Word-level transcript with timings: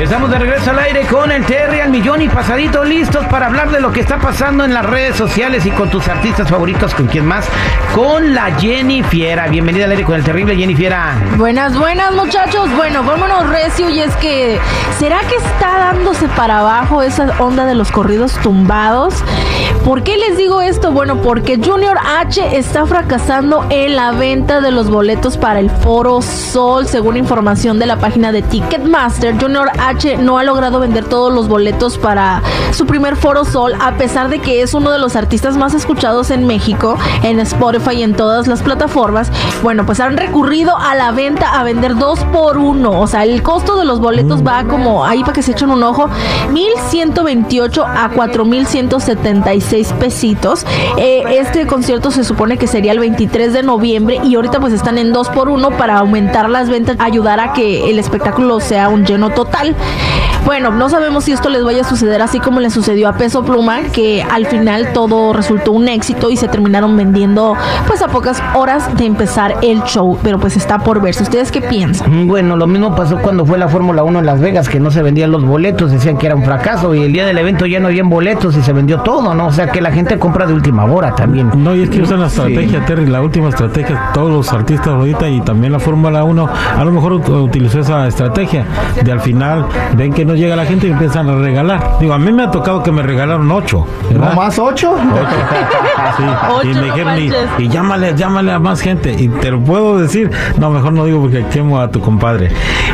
Estamos 0.00 0.30
de 0.30 0.38
regreso 0.38 0.70
al 0.70 0.78
aire 0.78 1.06
con 1.06 1.30
el 1.30 1.44
Terry 1.44 1.80
al 1.80 1.90
millón 1.90 2.22
y 2.22 2.28
pasadito 2.30 2.82
listos 2.82 3.26
para 3.26 3.48
hablar 3.48 3.70
de 3.70 3.82
lo 3.82 3.92
que 3.92 4.00
está 4.00 4.18
pasando 4.18 4.64
en 4.64 4.72
las 4.72 4.86
redes 4.86 5.14
sociales 5.14 5.66
y 5.66 5.70
con 5.72 5.90
tus 5.90 6.08
artistas 6.08 6.48
favoritos, 6.48 6.94
con 6.94 7.06
quién 7.06 7.26
más, 7.26 7.46
con 7.94 8.32
la 8.32 8.46
Jenny 8.58 9.02
Fiera. 9.02 9.46
Bienvenida 9.48 9.84
al 9.84 9.90
aire 9.90 10.04
con 10.04 10.14
el 10.14 10.24
terrible 10.24 10.56
Jenny 10.56 10.74
Fiera. 10.74 11.12
Buenas, 11.36 11.78
buenas 11.78 12.14
muchachos. 12.14 12.74
Bueno, 12.76 13.04
vámonos 13.04 13.50
recio 13.50 13.90
y 13.90 14.00
es 14.00 14.16
que 14.16 14.58
¿será 14.98 15.20
que 15.28 15.36
está 15.36 15.78
dándose 15.78 16.28
para 16.28 16.60
abajo 16.60 17.02
esa 17.02 17.34
onda 17.38 17.66
de 17.66 17.74
los 17.74 17.92
corridos 17.92 18.32
tumbados? 18.42 19.22
¿Por 19.84 20.02
qué 20.02 20.18
les 20.18 20.36
digo 20.36 20.60
esto? 20.60 20.92
Bueno, 20.92 21.22
porque 21.22 21.58
Junior 21.58 21.96
H 21.98 22.56
está 22.56 22.84
fracasando 22.86 23.64
en 23.70 23.96
la 23.96 24.12
venta 24.12 24.60
de 24.60 24.70
los 24.70 24.90
boletos 24.90 25.38
para 25.38 25.58
el 25.58 25.70
Foro 25.70 26.20
Sol, 26.20 26.86
según 26.86 27.16
información 27.16 27.78
de 27.78 27.86
la 27.86 27.96
página 27.96 28.30
de 28.30 28.42
Ticketmaster. 28.42 29.40
Junior 29.40 29.70
H 29.78 30.18
no 30.18 30.38
ha 30.38 30.44
logrado 30.44 30.80
vender 30.80 31.06
todos 31.06 31.32
los 31.32 31.48
boletos 31.48 31.96
para 31.96 32.42
su 32.72 32.86
primer 32.86 33.16
Foro 33.16 33.44
Sol, 33.44 33.74
a 33.80 33.96
pesar 33.96 34.28
de 34.28 34.38
que 34.38 34.62
es 34.62 34.74
uno 34.74 34.90
de 34.90 34.98
los 34.98 35.16
artistas 35.16 35.56
más 35.56 35.72
escuchados 35.72 36.30
en 36.30 36.46
México, 36.46 36.98
en 37.22 37.40
Spotify 37.40 37.96
y 37.96 38.02
en 38.02 38.14
todas 38.14 38.46
las 38.46 38.62
plataformas. 38.62 39.32
Bueno, 39.62 39.86
pues 39.86 39.98
han 39.98 40.16
recurrido 40.16 40.76
a 40.76 40.94
la 40.94 41.10
venta 41.10 41.58
a 41.58 41.64
vender 41.64 41.96
dos 41.96 42.20
por 42.32 42.58
uno. 42.58 43.00
O 43.00 43.06
sea, 43.06 43.24
el 43.24 43.42
costo 43.42 43.76
de 43.76 43.86
los 43.86 43.98
boletos 43.98 44.46
va 44.46 44.62
como, 44.64 45.04
ahí 45.04 45.22
para 45.22 45.32
que 45.32 45.42
se 45.42 45.52
echen 45.52 45.70
un 45.70 45.82
ojo, 45.82 46.08
1128 46.52 47.84
a 47.86 48.10
4176 49.70 49.92
pesitos. 49.94 50.66
Eh, 50.96 51.22
este 51.38 51.66
concierto 51.66 52.10
se 52.10 52.24
supone 52.24 52.58
que 52.58 52.66
sería 52.66 52.92
el 52.92 52.98
23 52.98 53.52
de 53.52 53.62
noviembre 53.62 54.20
y 54.24 54.34
ahorita 54.34 54.60
pues 54.60 54.72
están 54.72 54.98
en 54.98 55.12
dos 55.12 55.28
por 55.28 55.48
uno 55.48 55.70
para 55.70 55.98
aumentar 55.98 56.50
las 56.50 56.68
ventas, 56.68 56.96
ayudar 56.98 57.40
a 57.40 57.52
que 57.52 57.90
el 57.90 57.98
espectáculo 57.98 58.60
sea 58.60 58.88
un 58.88 59.04
lleno 59.04 59.30
total. 59.30 59.74
Bueno, 60.44 60.70
no 60.70 60.88
sabemos 60.88 61.24
si 61.24 61.32
esto 61.32 61.48
les 61.48 61.62
vaya 61.62 61.82
a 61.82 61.84
suceder 61.84 62.20
así 62.22 62.40
como 62.40 62.60
le 62.60 62.70
sucedió 62.70 63.08
a 63.08 63.12
Peso 63.12 63.44
Pluma, 63.44 63.82
que 63.92 64.22
al 64.22 64.46
final 64.46 64.88
todo 64.92 65.32
resultó 65.32 65.70
un 65.72 65.86
éxito 65.88 66.30
y 66.30 66.36
se 66.36 66.48
terminaron 66.48 66.96
vendiendo 66.96 67.54
pues 67.86 68.02
a 68.02 68.08
pocas 68.08 68.42
horas 68.54 68.96
de 68.96 69.04
empezar 69.06 69.56
el 69.62 69.82
show, 69.84 70.18
pero 70.22 70.38
pues 70.40 70.56
está 70.56 70.78
por 70.78 71.00
verse. 71.00 71.22
¿Ustedes 71.22 71.52
qué 71.52 71.60
piensan? 71.60 72.26
Bueno, 72.26 72.56
lo 72.56 72.66
mismo 72.66 72.94
pasó 72.96 73.18
cuando 73.18 73.44
fue 73.46 73.58
la 73.58 73.68
Fórmula 73.68 74.02
1 74.02 74.18
en 74.18 74.26
Las 74.26 74.40
Vegas, 74.40 74.68
que 74.68 74.80
no 74.80 74.90
se 74.90 75.02
vendían 75.02 75.30
los 75.30 75.44
boletos, 75.44 75.92
decían 75.92 76.16
que 76.18 76.26
era 76.26 76.34
un 76.34 76.44
fracaso 76.44 76.94
y 76.94 77.02
el 77.02 77.12
día 77.12 77.26
del 77.26 77.38
evento 77.38 77.66
ya 77.66 77.78
no 77.78 77.86
habían 77.88 78.08
boletos 78.08 78.56
y 78.56 78.62
se 78.62 78.72
vendió 78.72 79.00
todo, 79.00 79.34
¿no? 79.34 79.46
O 79.46 79.52
sea 79.52 79.70
que 79.70 79.80
la 79.80 79.92
gente 79.92 80.18
compra 80.18 80.46
de 80.46 80.54
última 80.54 80.84
hora 80.84 81.14
también. 81.14 81.50
No, 81.54 81.74
y 81.76 81.82
es 81.82 81.90
que 81.90 82.02
usan 82.02 82.20
la 82.20 82.26
estrategia, 82.26 82.84
Terry, 82.86 83.06
la 83.06 83.20
última 83.22 83.50
estrategia, 83.50 84.10
todos 84.14 84.30
los 84.32 84.52
artistas 84.52 84.88
ahorita 84.88 85.28
y 85.28 85.40
también 85.42 85.72
la 85.72 85.78
Fórmula 85.78 86.24
1 86.24 86.48
a 86.76 86.84
lo 86.84 86.90
mejor 86.90 87.12
ut- 87.12 87.28
utilizó 87.44 87.80
esa 87.80 88.06
estrategia 88.08 88.64
de 89.02 89.12
al 89.12 89.20
final 89.20 89.66
ven 89.96 90.12
que 90.12 90.24
no 90.24 90.29
llega 90.34 90.56
la 90.56 90.64
gente 90.64 90.88
y 90.88 90.90
empiezan 90.90 91.28
a 91.28 91.36
regalar. 91.36 91.98
Digo, 92.00 92.12
a 92.12 92.18
mí 92.18 92.32
me 92.32 92.44
ha 92.44 92.50
tocado 92.50 92.82
que 92.82 92.92
me 92.92 93.02
regalaron 93.02 93.50
ocho. 93.50 93.86
¿verdad? 94.10 94.30
¿No 94.30 94.36
más 94.36 94.58
ocho? 94.58 94.94
Sí, 96.16 96.24
Ocho, 96.50 96.64
y 96.64 96.74
me 96.74 96.74
no 96.74 96.82
dijeron, 96.82 97.18
y, 97.58 97.68
llámale, 97.68 98.14
llámale 98.16 98.52
a 98.52 98.58
más 98.58 98.80
gente. 98.80 99.14
Y 99.16 99.28
te 99.28 99.50
lo 99.50 99.60
puedo 99.60 99.98
decir, 99.98 100.30
no, 100.58 100.70
mejor 100.70 100.92
no 100.92 101.04
digo 101.04 101.20
porque 101.20 101.44
quemo 101.46 101.78
a 101.78 101.90
tu 101.90 102.00
compadre. 102.00 102.50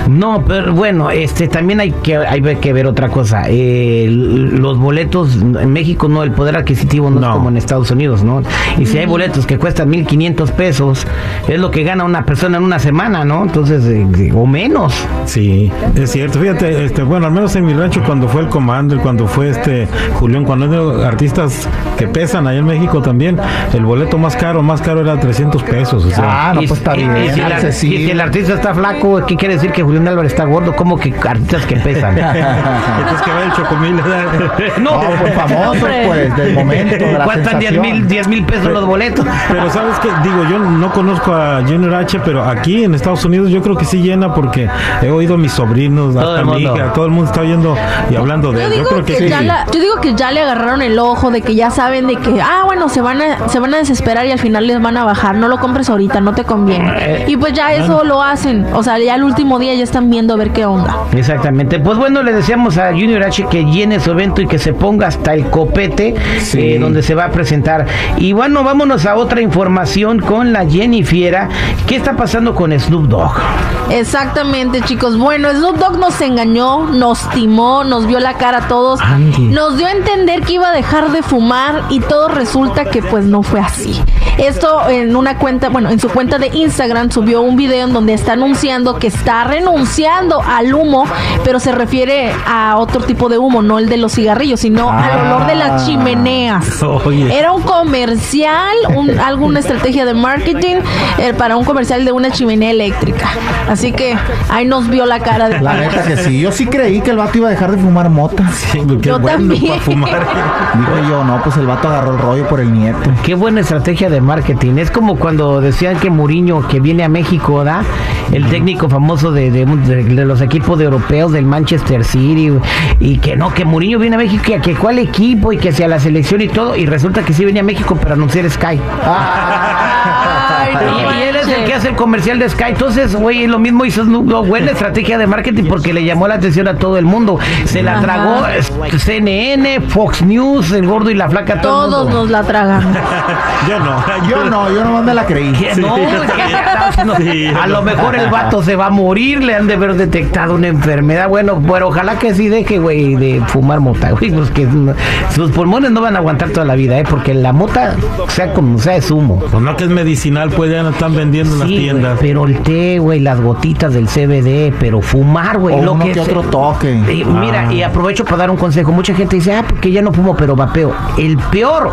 No, 0.08 0.44
pero 0.46 0.72
bueno, 0.74 1.10
este 1.10 1.48
también 1.48 1.80
hay 1.80 1.92
que 1.92 2.16
hay 2.16 2.40
que 2.56 2.72
ver 2.72 2.86
otra 2.86 3.08
cosa. 3.08 3.44
Eh, 3.48 4.06
boletos 4.86 5.34
en 5.34 5.72
México 5.72 6.08
no, 6.08 6.22
el 6.22 6.30
poder 6.30 6.56
adquisitivo 6.56 7.10
no, 7.10 7.18
No. 7.20 7.26
es 7.28 7.32
como 7.34 7.48
en 7.48 7.56
Estados 7.56 7.90
Unidos, 7.90 8.22
¿no? 8.22 8.42
Y 8.78 8.86
si 8.86 8.98
hay 8.98 9.06
boletos 9.06 9.44
que 9.46 9.58
cuestan 9.58 9.90
1.500 9.90 10.52
pesos, 10.52 11.06
es 11.48 11.58
lo 11.58 11.72
que 11.72 11.82
gana 11.82 12.04
una 12.04 12.24
persona 12.24 12.58
en 12.58 12.62
una 12.62 12.78
semana, 12.78 13.24
¿no? 13.24 13.42
Entonces, 13.42 13.84
eh, 13.86 14.06
eh, 14.16 14.32
o 14.32 14.46
menos. 14.46 14.94
Sí, 15.24 15.72
es 15.96 16.12
cierto. 16.12 16.38
Fíjate, 16.38 16.84
este, 16.84 17.02
bueno, 17.02 17.26
al 17.26 17.32
menos 17.32 17.56
en 17.56 17.64
mi 17.66 17.72
rancho 17.74 18.00
cuando 18.06 18.28
fue 18.28 18.42
el 18.42 18.48
Commander, 18.48 18.98
cuando 18.98 19.26
fue 19.26 19.50
este 19.50 19.88
Julián, 20.20 20.44
cuando 20.44 20.66
hay 21.00 21.04
artistas 21.04 21.68
que 21.98 22.06
pesan 22.06 22.46
allá 22.46 22.60
en 22.60 22.66
México 22.66 23.02
también, 23.02 23.36
el 23.74 23.84
boleto 23.84 24.18
más 24.18 24.36
caro, 24.36 24.62
más 24.62 24.80
caro 24.80 25.00
era 25.00 25.18
300 25.18 25.62
pesos. 25.64 26.04
O 26.04 26.10
sea, 26.10 26.24
Ah, 26.48 26.52
no, 26.54 26.62
Y- 26.62 26.68
pues 26.68 26.78
está 26.78 26.94
y- 26.94 26.98
bien. 26.98 27.16
y 27.16 27.40
el, 27.40 27.68
y 27.68 27.72
si 27.72 28.10
el 28.10 28.20
artista 28.20 28.54
está 28.54 28.72
flaco, 28.74 29.24
¿qué 29.26 29.34
quiere 29.36 29.54
decir 29.54 29.72
que 29.72 29.82
Julián 29.82 30.06
Álvarez 30.06 30.32
está 30.32 30.44
gordo? 30.44 30.74
¿Cómo 30.76 30.96
que 30.98 31.12
artistas 31.28 31.64
que 31.66 31.76
pesan? 31.76 32.16
entonces 32.18 33.22
que 33.24 33.30
va 33.32 33.42
el 33.44 33.52
chocomil. 33.52 33.96
No, 34.80 35.00
pues 35.00 35.34
famoso, 35.34 35.70
Hombre. 35.72 36.04
pues, 36.06 36.36
del 36.36 36.54
momento, 36.54 37.04
de 37.04 37.12
la 37.12 37.24
Cuestan 37.24 37.58
10 37.58 37.72
sensación. 37.72 37.82
mil 37.98 38.08
10 38.08 38.28
mil 38.28 38.44
pesos 38.44 38.72
los 38.72 38.84
boletos. 38.86 39.24
Pero 39.48 39.70
sabes 39.70 39.98
que 40.00 40.08
digo, 40.22 40.44
yo 40.50 40.58
no 40.58 40.90
conozco 40.92 41.32
a 41.34 41.62
Junior 41.66 41.94
H, 41.94 42.20
pero 42.24 42.44
aquí 42.44 42.84
en 42.84 42.94
Estados 42.94 43.24
Unidos 43.24 43.50
yo 43.50 43.62
creo 43.62 43.76
que 43.76 43.84
sí 43.84 44.00
llena 44.02 44.34
porque 44.34 44.68
he 45.02 45.10
oído 45.10 45.34
a 45.34 45.38
mis 45.38 45.52
sobrinos, 45.52 46.14
Todo 46.14 46.36
el 46.38 46.46
mi 46.46 46.62
hija, 46.62 46.92
todo 46.92 47.06
el 47.06 47.10
mundo 47.10 47.30
está 47.30 47.40
oyendo 47.42 47.76
y 48.10 48.16
hablando 48.16 48.52
de 48.52 48.58
Yo 48.60 48.64
él. 48.66 48.70
Yo 48.70 48.76
digo, 48.78 48.88
creo 48.90 49.04
que, 49.04 49.12
que 49.14 49.18
sí. 49.20 49.28
ya 49.28 49.40
la- 49.42 49.66
yo 49.72 49.80
digo 49.80 50.00
que 50.00 50.14
ya 50.14 50.30
le 50.32 50.40
agarraron 50.42 50.82
el 50.82 50.98
ojo 50.98 51.30
de 51.30 51.40
que 51.42 51.54
ya 51.54 51.70
saben 51.70 52.06
de 52.06 52.16
que, 52.16 52.40
ah, 52.40 52.62
bueno, 52.64 52.88
se 52.88 53.00
van 53.00 53.20
a, 53.22 53.48
se 53.48 53.58
van 53.58 53.74
a 53.74 53.78
desesperar 53.78 54.26
y 54.26 54.32
al 54.32 54.38
final 54.38 54.66
les 54.66 54.80
van 54.80 54.96
a 54.96 55.04
bajar. 55.04 55.36
No 55.36 55.48
lo 55.48 55.58
compres 55.58 55.88
ahorita, 55.90 56.20
no 56.20 56.34
te 56.34 56.44
conviene. 56.44 57.24
Y 57.26 57.36
pues 57.36 57.52
ya 57.52 57.72
eso 57.72 58.04
lo 58.04 58.22
hacen. 58.22 58.66
O 58.74 58.82
sea, 58.82 58.98
ya 58.98 59.14
el 59.14 59.24
último 59.24 59.58
día 59.58 59.74
ya 59.74 59.84
están 59.84 60.10
viendo 60.10 60.34
a 60.34 60.36
ver 60.36 60.50
qué 60.50 60.66
onda. 60.66 60.96
Exactamente. 61.12 61.78
Pues 61.78 61.98
bueno, 61.98 62.22
le 62.22 62.32
deseamos 62.32 62.78
a 62.78 62.90
Junior 62.90 63.22
H 63.22 63.46
que 63.50 63.64
llene 63.64 64.00
su 64.00 64.10
evento 64.10 64.42
y 64.42 64.46
que 64.46 64.58
se 64.58 64.65
ponga 64.72 65.06
hasta 65.06 65.34
el 65.34 65.46
copete 65.50 66.14
eh, 66.54 66.78
donde 66.80 67.02
se 67.02 67.14
va 67.14 67.26
a 67.26 67.30
presentar. 67.30 67.86
Y 68.18 68.32
bueno, 68.32 68.64
vámonos 68.64 69.06
a 69.06 69.16
otra 69.16 69.40
información 69.40 70.20
con 70.20 70.52
la 70.52 70.66
Jenny 70.66 71.02
Fiera. 71.04 71.48
¿Qué 71.86 71.96
está 71.96 72.16
pasando 72.16 72.54
con 72.54 72.78
Snoop 72.78 73.08
Dogg? 73.08 73.32
Exactamente, 73.90 74.80
chicos. 74.82 75.16
Bueno, 75.16 75.50
Snoop 75.52 75.76
Dogg 75.76 75.98
nos 75.98 76.20
engañó, 76.20 76.86
nos 76.86 77.28
timó, 77.30 77.84
nos 77.84 78.06
vio 78.06 78.20
la 78.20 78.34
cara 78.34 78.58
a 78.58 78.68
todos, 78.68 79.00
Andy. 79.00 79.48
nos 79.48 79.76
dio 79.76 79.86
a 79.86 79.92
entender 79.92 80.42
que 80.42 80.54
iba 80.54 80.68
a 80.68 80.72
dejar 80.72 81.12
de 81.12 81.22
fumar 81.22 81.82
y 81.90 82.00
todo 82.00 82.28
resulta 82.28 82.84
que 82.86 83.02
pues 83.02 83.24
no 83.24 83.42
fue 83.42 83.60
así. 83.60 84.00
Esto 84.38 84.88
en 84.88 85.16
una 85.16 85.38
cuenta, 85.38 85.68
bueno, 85.70 85.90
en 85.90 85.98
su 85.98 86.08
cuenta 86.10 86.38
de 86.38 86.48
Instagram 86.48 87.10
subió 87.10 87.40
un 87.40 87.56
video 87.56 87.86
en 87.86 87.92
donde 87.92 88.12
está 88.12 88.34
anunciando 88.34 88.98
que 88.98 89.06
está 89.06 89.44
renunciando 89.44 90.42
al 90.42 90.74
humo, 90.74 91.06
pero 91.44 91.58
se 91.58 91.72
refiere 91.72 92.32
a 92.46 92.76
otro 92.76 93.02
tipo 93.02 93.28
de 93.28 93.38
humo, 93.38 93.62
no 93.62 93.78
el 93.78 93.88
de 93.88 93.96
los 93.96 94.12
cigarrillos, 94.12 94.55
sino 94.56 94.90
al 94.90 95.26
olor 95.26 95.46
de 95.46 95.54
las 95.54 95.86
chimeneas. 95.86 96.82
Oye. 97.04 97.36
Era 97.38 97.52
un 97.52 97.62
comercial, 97.62 98.76
un, 98.94 99.18
alguna 99.18 99.60
estrategia 99.60 100.04
de 100.04 100.14
marketing 100.14 100.76
eh, 101.18 101.32
para 101.36 101.56
un 101.56 101.64
comercial 101.64 102.04
de 102.04 102.12
una 102.12 102.30
chimenea 102.30 102.70
eléctrica. 102.70 103.28
Así 103.68 103.92
que 103.92 104.16
ahí 104.50 104.64
nos 104.66 104.88
vio 104.88 105.06
la 105.06 105.20
cara 105.20 105.48
de 105.48 105.60
La 105.60 105.74
neta 105.74 106.02
que 106.04 106.16
sí. 106.16 106.40
Yo 106.40 106.52
sí 106.52 106.66
creí 106.66 107.00
que 107.00 107.10
el 107.10 107.16
vato 107.16 107.38
iba 107.38 107.48
a 107.48 107.50
dejar 107.50 107.70
de 107.72 107.78
fumar 107.78 108.08
mota. 108.10 108.44
Sí, 108.56 108.80
porque 108.86 109.08
Yo 109.08 109.18
bueno 109.18 109.36
también. 109.54 109.80
fumar. 109.80 110.10
Dije 110.74 111.08
yo, 111.08 111.22
no, 111.24 111.40
pues 111.42 111.56
el 111.56 111.66
vato 111.66 111.88
agarró 111.88 112.12
el 112.14 112.18
rollo 112.18 112.48
por 112.48 112.60
el 112.60 112.72
nieto. 112.72 113.10
Qué 113.22 113.34
buena 113.34 113.60
estrategia 113.60 114.08
de 114.10 114.20
marketing. 114.20 114.76
Es 114.78 114.90
como 114.90 115.16
cuando 115.16 115.60
decían 115.60 115.98
que 115.98 116.10
Mourinho, 116.10 116.66
que 116.68 116.80
viene 116.80 117.04
a 117.04 117.08
México, 117.08 117.62
¿da? 117.64 117.82
El 118.32 118.46
técnico 118.48 118.88
famoso 118.88 119.30
de, 119.30 119.50
de- 119.50 119.64
de- 119.66 120.04
de 120.04 120.24
los 120.24 120.40
equipos 120.40 120.78
de 120.78 120.84
europeos 120.84 121.32
del 121.32 121.44
Manchester 121.46 122.04
City. 122.04 122.52
Y 122.98 123.18
que 123.18 123.36
no, 123.36 123.52
que 123.54 123.64
Mourinho 123.64 123.98
viene 123.98 124.16
a 124.16 124.18
México, 124.18 124.35
y 124.36 124.60
que 124.60 124.74
cuál 124.74 124.98
equipo 124.98 125.52
y 125.52 125.58
que 125.58 125.72
sea 125.72 125.88
la 125.88 125.98
selección 125.98 126.40
y 126.40 126.48
todo. 126.48 126.76
Y 126.76 126.86
resulta 126.86 127.24
que 127.24 127.32
sí 127.32 127.44
venía 127.44 127.62
a 127.62 127.64
México 127.64 127.96
para 127.96 128.14
anunciar 128.14 128.48
Sky. 128.50 128.76
No 128.76 128.82
Y, 130.72 131.22
él 131.22 131.36
es 131.36 131.48
el 131.48 131.64
que 131.64 131.74
hace 131.74 131.88
el 131.88 131.96
comercial 131.96 132.38
de 132.38 132.48
Sky. 132.48 132.64
Entonces, 132.68 133.14
güey, 133.14 133.46
lo 133.46 133.58
mismo 133.58 133.84
hizo 133.84 134.04
Snoop 134.04 134.26
Dogg. 134.26 134.46
Buena 134.46 134.72
estrategia 134.72 135.18
de 135.18 135.26
marketing 135.26 135.64
porque 135.64 135.92
le 135.92 136.04
llamó 136.04 136.28
la 136.28 136.34
atención 136.34 136.68
a 136.68 136.74
todo 136.76 136.98
el 136.98 137.04
mundo. 137.04 137.38
Se 137.64 137.82
la 137.82 137.94
Ajá. 137.98 138.02
tragó 138.02 138.46
CNN, 138.98 139.80
Fox 139.88 140.22
News, 140.22 140.72
el 140.72 140.86
gordo 140.86 141.10
y 141.10 141.14
la 141.14 141.28
flaca. 141.28 141.60
Todo 141.60 141.86
Todos 141.90 142.10
nos 142.14 142.30
la 142.30 142.42
tragamos. 142.42 142.96
Yo 143.68 143.78
no. 143.80 143.96
Yo 144.28 144.44
no, 144.50 144.72
yo 144.72 144.84
no 144.84 145.02
me 145.02 145.14
la 145.14 145.24
creí. 145.26 145.50
No, 145.76 145.96
Sí, 147.16 147.46
a 147.46 147.66
no. 147.66 147.74
lo 147.74 147.82
mejor 147.82 148.14
el 148.16 148.30
vato 148.30 148.62
se 148.62 148.76
va 148.76 148.86
a 148.86 148.90
morir, 148.90 149.42
le 149.42 149.54
han 149.54 149.66
de 149.66 149.74
haber 149.74 149.94
detectado 149.94 150.54
una 150.54 150.68
enfermedad. 150.68 151.28
Bueno, 151.28 151.60
pero 151.70 151.88
ojalá 151.88 152.18
que 152.18 152.34
sí 152.34 152.48
deje, 152.48 152.78
güey, 152.78 153.14
de 153.16 153.42
fumar 153.46 153.80
mota, 153.80 154.10
güey, 154.12 154.30
pues 154.30 154.50
que 154.50 154.64
no- 154.66 154.94
sus 155.34 155.50
pulmones 155.50 155.90
no 155.90 156.00
van 156.00 156.14
a 156.16 156.18
aguantar 156.20 156.50
toda 156.50 156.64
la 156.66 156.74
vida, 156.74 156.98
¿eh? 156.98 157.04
Porque 157.08 157.34
la 157.34 157.52
mota, 157.52 157.94
sea 158.28 158.52
como 158.52 158.78
sea, 158.78 158.96
es 158.96 159.10
humo. 159.10 159.38
Pues 159.50 159.62
no 159.62 159.76
que 159.76 159.84
es 159.84 159.90
medicinal, 159.90 160.50
pues 160.56 160.70
ya 160.70 160.82
no 160.82 160.88
están 160.90 161.14
vendiendo 161.14 161.52
en 161.54 161.58
las 161.60 161.68
Sí, 161.68 161.78
tiendas. 161.78 162.18
pero 162.20 162.46
el 162.46 162.58
té, 162.60 162.98
güey, 162.98 163.20
las 163.20 163.40
gotitas 163.40 163.92
del 163.94 164.08
CBD, 164.08 164.72
pero 164.80 165.00
fumar, 165.02 165.58
güey, 165.58 165.76
O 165.78 165.82
lo 165.82 165.92
uno 165.92 166.04
que, 166.06 166.12
que 166.12 166.20
otro 166.20 166.42
toque. 166.42 166.92
Y 166.92 167.24
mira, 167.24 167.66
Ah. 167.68 167.72
y 167.72 167.82
aprovecho 167.82 168.24
para 168.24 168.38
dar 168.38 168.50
un 168.50 168.56
consejo. 168.56 168.92
Mucha 168.92 169.14
gente 169.14 169.36
dice, 169.36 169.54
ah, 169.54 169.64
porque 169.68 169.90
ya 169.90 170.02
no 170.02 170.12
fumo, 170.12 170.34
pero 170.36 170.56
vapeo. 170.56 170.92
El 171.18 171.36
peor, 171.38 171.90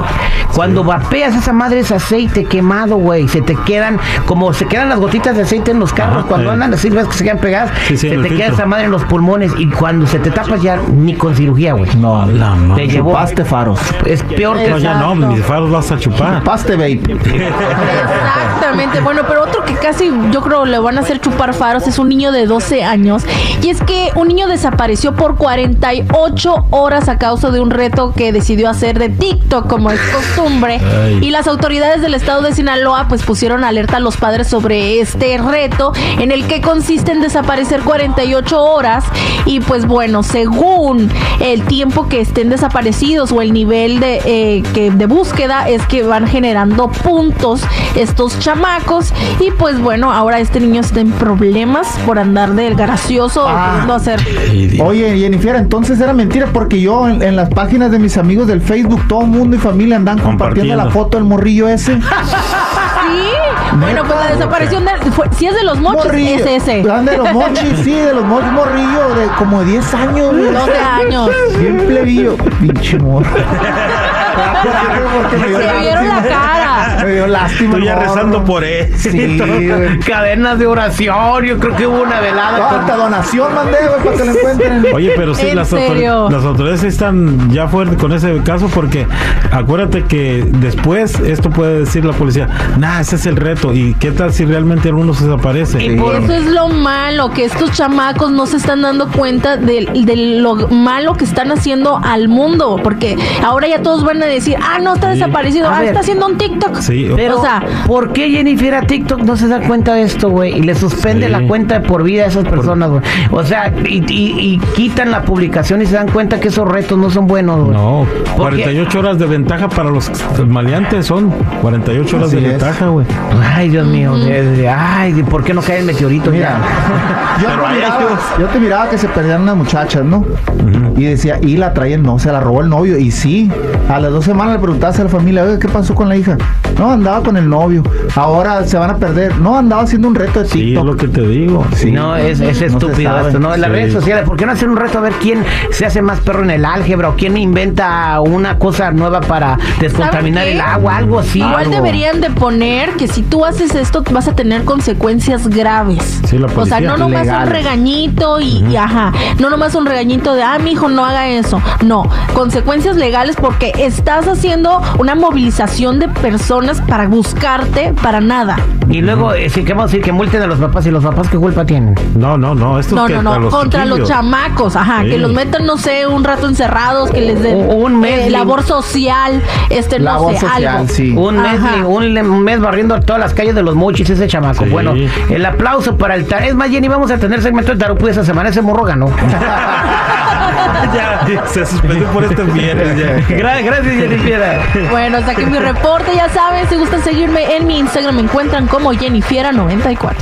cuando 0.55 0.83
vapeas 0.83 1.35
esa 1.35 1.53
madre 1.53 1.79
es 1.81 1.91
aceite 1.91 2.45
quemado, 2.45 2.95
güey. 2.97 3.27
Se 3.27 3.41
te 3.41 3.55
quedan, 3.55 3.99
como 4.25 4.53
se 4.53 4.65
quedan 4.65 4.89
las 4.89 4.99
gotitas 4.99 5.35
de 5.35 5.41
aceite 5.43 5.71
en 5.71 5.79
los 5.79 5.91
carros 5.93 6.19
Ajá, 6.19 6.27
cuando 6.27 6.49
sí. 6.49 6.53
andan 6.53 6.73
así, 6.73 6.89
ves 6.89 7.07
que 7.07 7.13
se 7.13 7.23
quedan 7.23 7.39
pegadas. 7.39 7.71
Sí, 7.87 7.97
sí, 7.97 8.09
se 8.09 8.15
te 8.17 8.21
queda 8.29 8.29
filtro. 8.37 8.53
esa 8.55 8.65
madre 8.65 8.85
en 8.85 8.91
los 8.91 9.03
pulmones. 9.05 9.51
Y 9.57 9.67
cuando 9.67 10.07
se 10.07 10.19
te 10.19 10.31
tapas 10.31 10.61
ya, 10.61 10.77
ni 10.93 11.15
con 11.15 11.35
cirugía, 11.35 11.73
güey. 11.73 11.89
No, 11.97 12.25
La 12.25 12.55
madre. 12.55 12.85
Te 12.87 12.91
llevó. 12.93 13.11
chupaste 13.11 13.43
faros. 13.45 13.79
Es 14.05 14.23
peor 14.23 14.57
que 14.57 14.69
No, 14.69 14.77
ya 14.77 14.95
no, 14.95 15.15
mis 15.15 15.43
faros 15.43 15.69
vas 15.71 15.91
a 15.91 15.97
chupar. 15.97 16.39
Chupaste 16.39 16.73
vape. 16.75 17.01
Exactamente. 18.53 18.99
Bueno, 19.01 19.23
pero 19.27 19.43
otro 19.43 19.63
que 19.65 19.73
casi 19.73 20.11
yo 20.31 20.41
creo 20.41 20.65
le 20.65 20.79
van 20.79 20.97
a 20.97 21.01
hacer 21.01 21.19
chupar 21.19 21.53
faros 21.53 21.87
es 21.87 21.97
un 21.97 22.09
niño 22.09 22.31
de 22.31 22.45
12 22.45 22.83
años. 22.83 23.23
Y 23.61 23.69
es 23.69 23.81
que 23.81 24.11
un 24.15 24.27
niño 24.27 24.47
desapareció 24.47 25.15
por 25.15 25.37
48 25.37 26.67
horas 26.69 27.09
a 27.09 27.17
causa 27.17 27.49
de 27.49 27.59
un 27.59 27.71
reto 27.71 28.13
que 28.15 28.31
decidió 28.31 28.69
hacer 28.69 28.99
de 28.99 29.09
TikTok, 29.09 29.67
como 29.67 29.91
es 29.91 29.99
costumbre. 29.99 30.79
Ay. 30.79 31.19
Y 31.21 31.31
las 31.31 31.47
autoridades 31.47 32.01
del 32.01 32.13
estado 32.13 32.41
de 32.41 32.53
Sinaloa 32.53 33.07
pues 33.07 33.23
pusieron 33.23 33.63
alerta 33.63 33.97
a 33.97 33.99
los 33.99 34.17
padres 34.17 34.47
sobre 34.47 34.99
este 34.99 35.37
reto 35.37 35.93
en 36.19 36.31
el 36.31 36.45
que 36.47 36.61
consiste 36.61 37.11
en 37.11 37.21
desaparecer 37.21 37.81
48 37.81 38.63
horas 38.63 39.05
y 39.45 39.59
pues 39.59 39.85
bueno, 39.85 40.23
según 40.23 41.09
el 41.39 41.63
tiempo 41.63 42.07
que 42.07 42.21
estén 42.21 42.49
desaparecidos 42.49 43.31
o 43.31 43.41
el 43.41 43.53
nivel 43.53 43.99
de, 43.99 44.21
eh, 44.25 44.63
que, 44.73 44.91
de 44.91 45.05
búsqueda 45.05 45.67
es 45.67 45.85
que 45.87 46.03
van 46.03 46.27
generando 46.27 46.89
puntos 46.89 47.61
estos 47.95 48.39
chamacos 48.43 49.13
y 49.39 49.51
pues 49.51 49.79
bueno, 49.79 50.11
ahora 50.11 50.39
este 50.39 50.59
niño 50.59 50.81
está 50.81 50.99
en 50.99 51.11
problemas 51.11 51.87
por 52.05 52.19
andar 52.19 52.51
del 52.53 52.75
gracioso 52.75 53.45
Ah. 53.47 53.69
queriendo 53.71 53.93
hacer. 53.93 54.19
Oye, 54.81 55.17
Jennifer, 55.17 55.55
entonces 55.55 55.99
era 55.99 56.13
mentira 56.13 56.47
porque 56.51 56.81
yo 56.81 57.07
en, 57.07 57.21
en 57.21 57.35
las 57.35 57.49
páginas 57.49 57.91
de 57.91 57.99
mis 57.99 58.17
amigos 58.17 58.47
del 58.47 58.61
Facebook, 58.61 59.01
todo 59.07 59.21
mundo 59.21 59.55
y 59.55 59.59
familia 59.59 59.95
andan 59.95 60.17
compartiendo 60.19 60.75
la 60.75 60.89
foto 60.89 61.17
del 61.17 61.25
morrillo 61.25 61.67
ese. 61.67 61.99
Sí, 63.03 63.29
bueno, 63.79 64.03
pues 64.05 64.17
la 64.17 64.27
desaparición 64.31 64.85
de, 64.85 64.91
fue- 65.11 65.27
si 65.37 65.45
es 65.45 65.53
de 65.53 65.63
los 65.63 65.77
mochos, 65.79 66.05
morrillo. 66.05 66.35
es 66.35 66.45
ese. 66.63 66.77
De 66.83 67.17
los 67.17 67.33
mochis, 67.33 67.79
sí, 67.83 67.91
de 67.91 68.13
los 68.13 68.23
mochis, 68.25 68.51
morrillo 68.53 69.09
de 69.15 69.27
como 69.37 69.59
de 69.59 69.71
10 69.71 69.93
años. 69.93 70.31
güey. 70.31 70.51
12 70.53 70.71
años. 70.79 71.29
Bien 71.59 71.77
plebillo. 71.85 72.37
Pinche 72.61 72.97
morro. 72.99 73.29
Se 75.31 75.79
vieron 75.81 76.07
la 76.07 76.21
cara. 76.23 76.72
Me 77.05 77.11
dio 77.13 77.27
lástima. 77.27 77.69
Estoy 77.73 77.85
ya 77.85 77.95
rezando 77.95 78.43
por 78.43 78.63
él. 78.63 78.93
Sí, 78.97 79.39
cadenas 80.07 80.59
de 80.59 80.67
oración. 80.67 81.43
Yo 81.45 81.59
creo 81.59 81.75
que 81.75 81.87
hubo 81.87 82.01
una 82.03 82.19
velada. 82.19 82.69
con- 82.69 82.79
Hasta 82.79 82.95
donación 82.97 83.53
mandé, 83.55 83.77
güey, 83.87 84.03
para 84.03 84.17
que 84.17 84.25
lo 84.25 84.31
encuentren. 84.39 84.85
Oye, 84.93 85.11
pero 85.15 85.35
sí, 85.35 85.47
¿En 85.47 85.55
las, 85.57 85.73
autor- 85.73 86.31
las 86.31 86.43
autoridades 86.45 86.83
están 86.83 87.49
ya 87.51 87.67
fuertes 87.67 87.97
con 87.97 88.13
ese 88.13 88.37
caso 88.43 88.67
porque 88.73 89.07
acuérdate 89.51 90.03
que 90.05 90.45
después 90.59 91.19
esto 91.19 91.49
puede 91.49 91.79
decir 91.81 92.05
la 92.05 92.13
policía, 92.13 92.47
nah, 92.77 92.99
ese 93.01 93.15
es 93.15 93.25
el 93.25 93.35
reto. 93.35 93.73
¿Y 93.73 93.93
qué 93.95 94.11
tal 94.11 94.33
si 94.33 94.45
realmente 94.45 94.89
alguno 94.89 95.13
se 95.13 95.25
desaparece? 95.25 95.83
Y 95.83 95.95
por- 95.97 96.15
Eso 96.15 96.33
es 96.33 96.45
lo 96.47 96.69
malo, 96.69 97.31
que 97.31 97.45
estos 97.45 97.71
chamacos 97.71 98.31
no 98.31 98.45
se 98.45 98.57
están 98.57 98.81
dando 98.81 99.07
cuenta 99.09 99.57
de, 99.57 99.87
de 100.05 100.15
lo 100.39 100.55
malo 100.69 101.13
que 101.15 101.25
están 101.25 101.51
haciendo 101.51 101.99
al 102.03 102.27
mundo, 102.27 102.79
porque 102.83 103.17
ahora 103.43 103.67
ya 103.67 103.81
todos 103.81 104.03
van 104.03 104.21
a 104.21 104.25
decir, 104.25 104.57
ah, 104.61 104.79
no, 104.81 104.93
está 104.95 105.13
Sí. 105.13 105.19
desaparecido, 105.19 105.67
A 105.69 105.77
ah, 105.77 105.79
ver. 105.79 105.89
está 105.89 105.99
haciendo 105.99 106.27
un 106.27 106.37
TikTok. 106.37 106.79
Sí, 106.79 106.92
Pero, 107.15 107.39
O 107.39 107.41
sea, 107.41 107.61
¿por 107.87 108.13
qué 108.13 108.29
Jennifer 108.29 108.75
a 108.75 108.81
TikTok 108.81 109.21
no 109.21 109.35
se 109.37 109.47
da 109.47 109.59
cuenta 109.61 109.93
de 109.93 110.03
esto, 110.03 110.29
güey? 110.29 110.57
Y 110.57 110.61
le 110.61 110.75
suspende 110.75 111.25
Sí. 111.27 111.31
la 111.31 111.47
cuenta 111.47 111.79
de 111.79 111.87
por 111.87 112.03
vida 112.03 112.23
a 112.23 112.27
esas 112.27 112.45
personas, 112.45 112.89
güey. 112.89 113.01
O 113.31 113.43
sea, 113.43 113.73
y, 113.85 114.03
y- 114.11 114.53
y 114.53 114.57
quitan 114.75 115.11
la 115.11 115.23
publicación 115.23 115.81
y 115.81 115.85
se 115.85 115.95
dan 115.95 116.09
cuenta 116.09 116.39
que 116.39 116.47
esos 116.49 116.67
retos 116.67 116.97
no 116.97 117.09
son 117.09 117.27
buenos, 117.27 117.59
güey. 117.65 117.77
No, 117.77 118.05
Porque- 118.37 118.63
48 118.63 118.99
horas 118.99 119.19
de 119.19 119.25
ventaja 119.25 119.67
para 119.69 119.89
los 119.89 120.11
maleantes 120.47 121.05
son 121.05 121.31
48 121.61 122.17
horas 122.17 122.31
de 122.31 122.37
es. 122.37 122.43
ventaja, 122.43 122.87
güey. 122.87 123.05
Ay, 123.55 123.69
Dios 123.69 123.87
mío. 123.87 124.13
ay, 124.75 125.23
¿por 125.23 125.43
qué 125.43 125.53
no 125.53 125.61
cae 125.61 125.79
el 125.79 125.85
meteorito? 125.85 126.31
Mira, 126.31 126.57
yo 127.41 127.47
Pero 127.47 127.63
te, 127.63 127.73
miraba, 127.75 127.99
ellos. 127.99 128.19
yo 128.39 128.45
te 128.47 128.59
miraba 128.59 128.89
que 128.89 128.97
se 128.97 129.07
perdían 129.07 129.41
unas 129.41 129.55
muchachas, 129.57 130.03
¿no? 130.03 130.25
Y 130.97 131.03
decía, 131.05 131.39
y 131.41 131.57
la 131.57 131.73
traían, 131.73 132.03
no, 132.03 132.19
se 132.19 132.31
la 132.31 132.39
robó 132.39 132.61
el 132.61 132.69
novio. 132.69 132.97
Y 132.97 133.11
sí, 133.11 133.51
a 133.89 133.99
las 133.99 134.11
dos 134.11 134.25
semanas 134.25 134.53
le 134.53 134.59
preguntabas 134.59 134.99
a 134.99 135.03
la 135.03 135.09
familia, 135.09 135.43
oye, 135.43 135.57
¿qué 135.59 135.67
pasó 135.67 135.95
con 135.95 136.07
la 136.09 136.15
hija? 136.15 136.37
No, 136.77 136.82
andaba 136.91 137.21
con 137.23 137.37
el 137.37 137.49
novio. 137.49 137.83
Ahora 138.15 138.63
se 138.65 138.77
van 138.77 138.91
a 138.91 138.97
perder. 138.97 139.37
No, 139.37 139.57
andaba 139.57 139.83
haciendo 139.83 140.07
un 140.07 140.15
reto 140.15 140.41
de 140.41 140.47
Sí, 140.49 140.75
es 140.75 140.83
lo 140.83 140.95
que 140.95 141.07
te 141.07 141.21
digo. 141.21 141.65
Sí. 141.75 141.91
No, 141.91 142.15
es, 142.15 142.39
es 142.39 142.59
No 142.61 142.67
estúpido 142.67 143.11
sabe. 143.11 143.27
esto, 143.27 143.39
¿no? 143.39 143.53
En 143.53 143.61
las 143.61 143.69
Sí. 143.69 143.75
redes 143.75 143.93
sociales, 143.93 144.25
¿por 144.25 144.37
qué 144.37 144.45
no 144.45 144.51
hacer 144.51 144.69
un 144.69 144.77
reto 144.77 144.97
a 144.99 145.01
ver 145.01 145.13
quién 145.13 145.43
se 145.71 145.85
hace 145.85 146.01
más 146.01 146.19
perro 146.19 146.43
en 146.43 146.51
el 146.51 146.65
álgebra 146.65 147.09
o 147.09 147.15
quién 147.15 147.37
inventa 147.37 148.19
una 148.21 148.57
cosa 148.59 148.91
nueva 148.91 149.21
para 149.21 149.57
descontaminar 149.79 150.43
¿Saben 150.43 150.55
el 150.55 150.61
agua, 150.61 150.97
algo 150.97 151.19
así? 151.19 151.39
Igual 151.39 151.55
algo. 151.55 151.71
deberían 151.71 152.21
de 152.21 152.29
poner 152.29 152.91
que 152.91 153.07
si 153.07 153.21
tú 153.23 153.45
haces 153.45 153.75
esto 153.75 154.03
vas 154.11 154.27
a 154.27 154.35
tener 154.35 154.63
consecuencias 154.63 155.47
graves. 155.47 156.21
Sí, 156.27 156.37
la 156.37 156.47
o 156.47 156.65
sea, 156.65 156.79
no 156.79 156.97
nomás 156.97 157.21
un 157.21 157.27
Legales. 157.27 157.49
regañito 157.53 158.39
y, 158.39 158.63
y 158.69 158.75
ajá, 158.75 159.11
no 159.39 159.49
nomás 159.49 159.75
un 159.75 159.85
regañito 159.85 160.33
de, 160.35 160.43
ah, 160.43 160.57
mi 160.59 160.71
hijo, 160.73 160.89
no 160.89 161.05
haga 161.05 161.27
eso. 161.29 161.61
No, 161.83 162.03
consecuencias 162.33 162.95
legales 162.95 163.35
porque 163.39 163.71
estás 163.77 164.27
haciendo 164.27 164.81
una 164.99 165.15
movilización 165.15 165.99
de 165.99 166.07
personas 166.09 166.72
para 166.81 167.07
buscarte 167.07 167.93
para 168.01 168.19
nada. 168.21 168.57
Y 168.89 169.01
luego, 169.01 169.33
eh, 169.33 169.49
sí, 169.49 169.63
¿qué 169.63 169.73
vamos 169.73 169.85
a 169.85 169.87
decir? 169.87 170.01
Que 170.03 170.11
multen 170.11 170.41
a 170.41 170.47
los 170.47 170.59
papás 170.59 170.85
y 170.85 170.91
los 170.91 171.03
papás, 171.03 171.29
¿qué 171.29 171.37
culpa 171.37 171.65
tienen? 171.65 171.95
No, 172.15 172.37
no, 172.37 172.53
no. 172.53 172.79
Esto 172.79 172.95
No, 172.95 173.05
es 173.07 173.13
que 173.13 173.21
no, 173.21 173.39
no, 173.39 173.49
contra 173.49 173.85
los 173.85 173.99
chiquillos. 173.99 174.09
chamacos, 174.09 174.75
ajá, 174.75 175.01
Sí. 175.03 175.09
que 175.11 175.17
los 175.17 175.31
metan, 175.33 175.65
no 175.65 175.77
sé, 175.77 176.05
un 176.07 176.23
rato 176.23 176.47
encerrados, 176.47 177.09
que 177.11 177.21
les 177.21 177.41
den 177.41 177.55
O- 177.69 177.73
un 177.75 177.99
mes 177.99 178.19
eh, 178.21 178.25
lim- 178.27 178.31
labor 178.31 178.63
social, 178.63 179.41
este, 179.69 179.99
no 179.99 180.05
Labor 180.05 180.33
sé, 180.33 180.39
social, 180.41 180.67
algo. 180.67 180.87
sí. 180.89 181.15
Un 181.15 181.41
mes, 181.41 181.59
Ajá. 181.61 181.85
un, 181.87 182.13
le- 182.13 182.21
un 182.23 182.43
mes 182.43 182.59
barriendo 182.59 182.99
todas 182.99 183.19
las 183.21 183.33
calles 183.33 183.55
de 183.55 183.63
los 183.63 183.75
mochis, 183.75 184.09
ese 184.09 184.27
chamaco. 184.27 184.65
Sí. 184.65 184.69
Bueno, 184.69 184.93
el 185.29 185.45
aplauso 185.45 185.97
para 185.97 186.15
el 186.15 186.25
tar. 186.25 186.43
Es 186.43 186.53
más, 186.55 186.69
Jenny, 186.69 186.87
vamos 186.89 187.09
a 187.11 187.17
tener 187.17 187.41
segmento 187.41 187.71
de 187.71 187.77
tarupu 187.77 188.07
esa 188.07 188.23
semana. 188.25 188.49
Ese 188.49 188.61
morro 188.61 188.83
ganó. 188.83 189.07
ya, 190.93 191.45
se 191.47 191.65
suspendió 191.65 192.07
por 192.11 192.23
este 192.23 192.43
viernes. 192.43 192.97
ya. 192.97 193.17
Gra- 193.37 193.63
Gracias, 193.63 193.95
Jenny 193.95 194.17
Piedra. 194.17 194.61
Bueno, 194.91 195.17
hasta 195.17 195.31
aquí 195.31 195.45
mi 195.45 195.57
reporte, 195.59 196.15
ya 196.15 196.29
saben, 196.29 196.67
si 196.69 196.75
gustan 196.75 197.03
seguirme 197.03 197.55
en 197.55 197.67
mi 197.67 197.79
Instagram 197.79 198.15
me 198.15 198.21
encuentran 198.21 198.67
como 198.67 198.91
Jennifiera94. 198.93 200.13